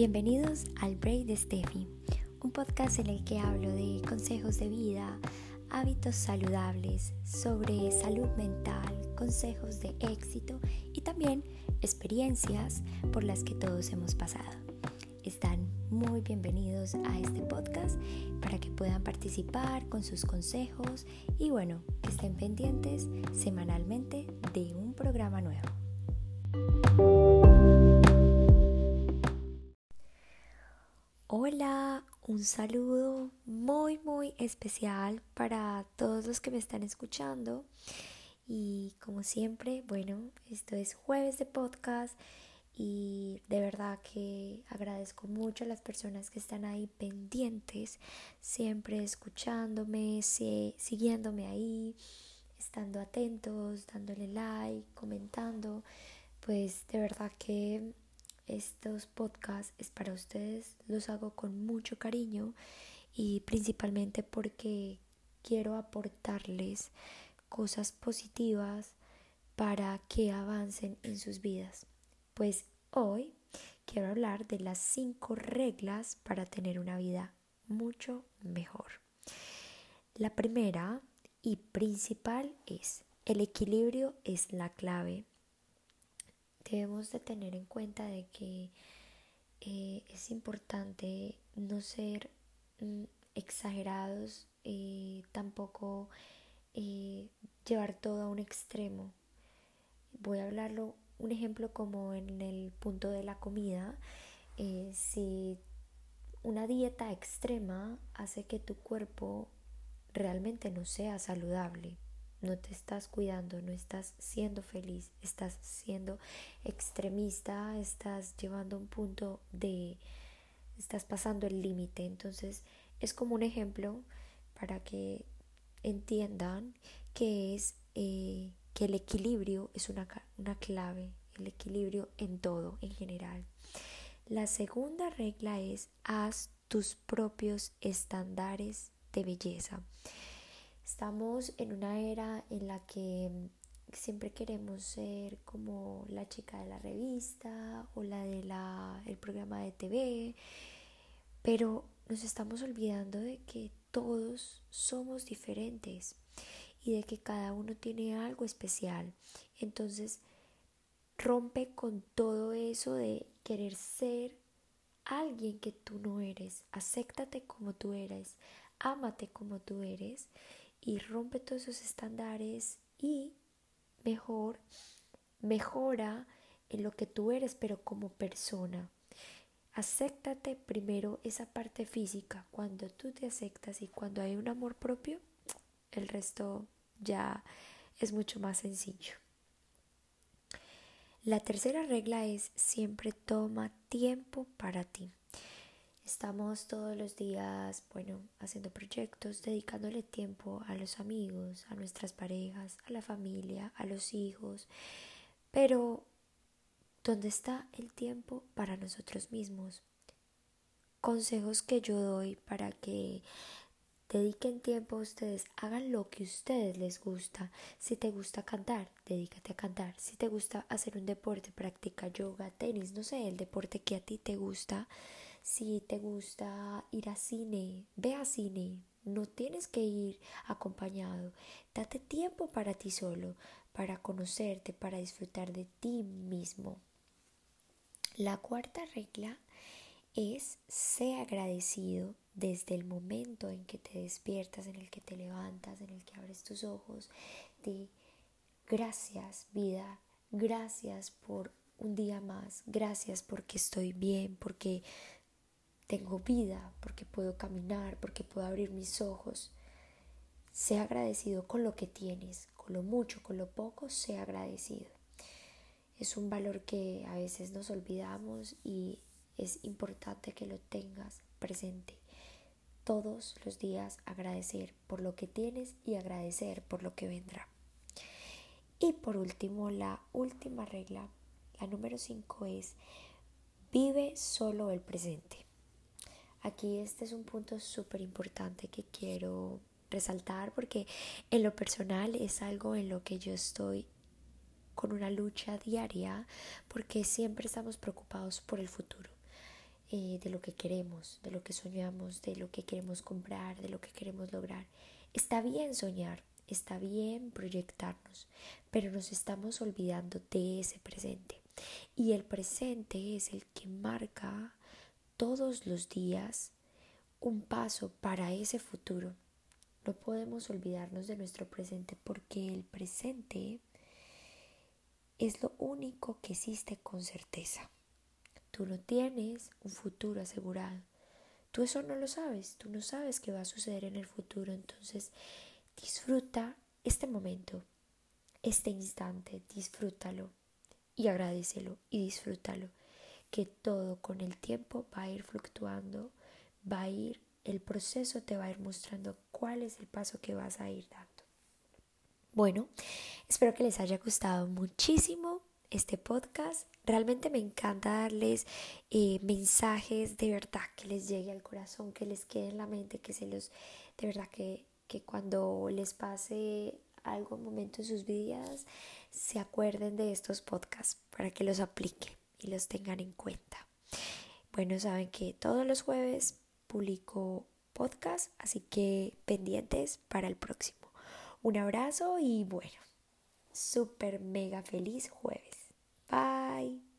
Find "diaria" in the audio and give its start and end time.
295.58-296.26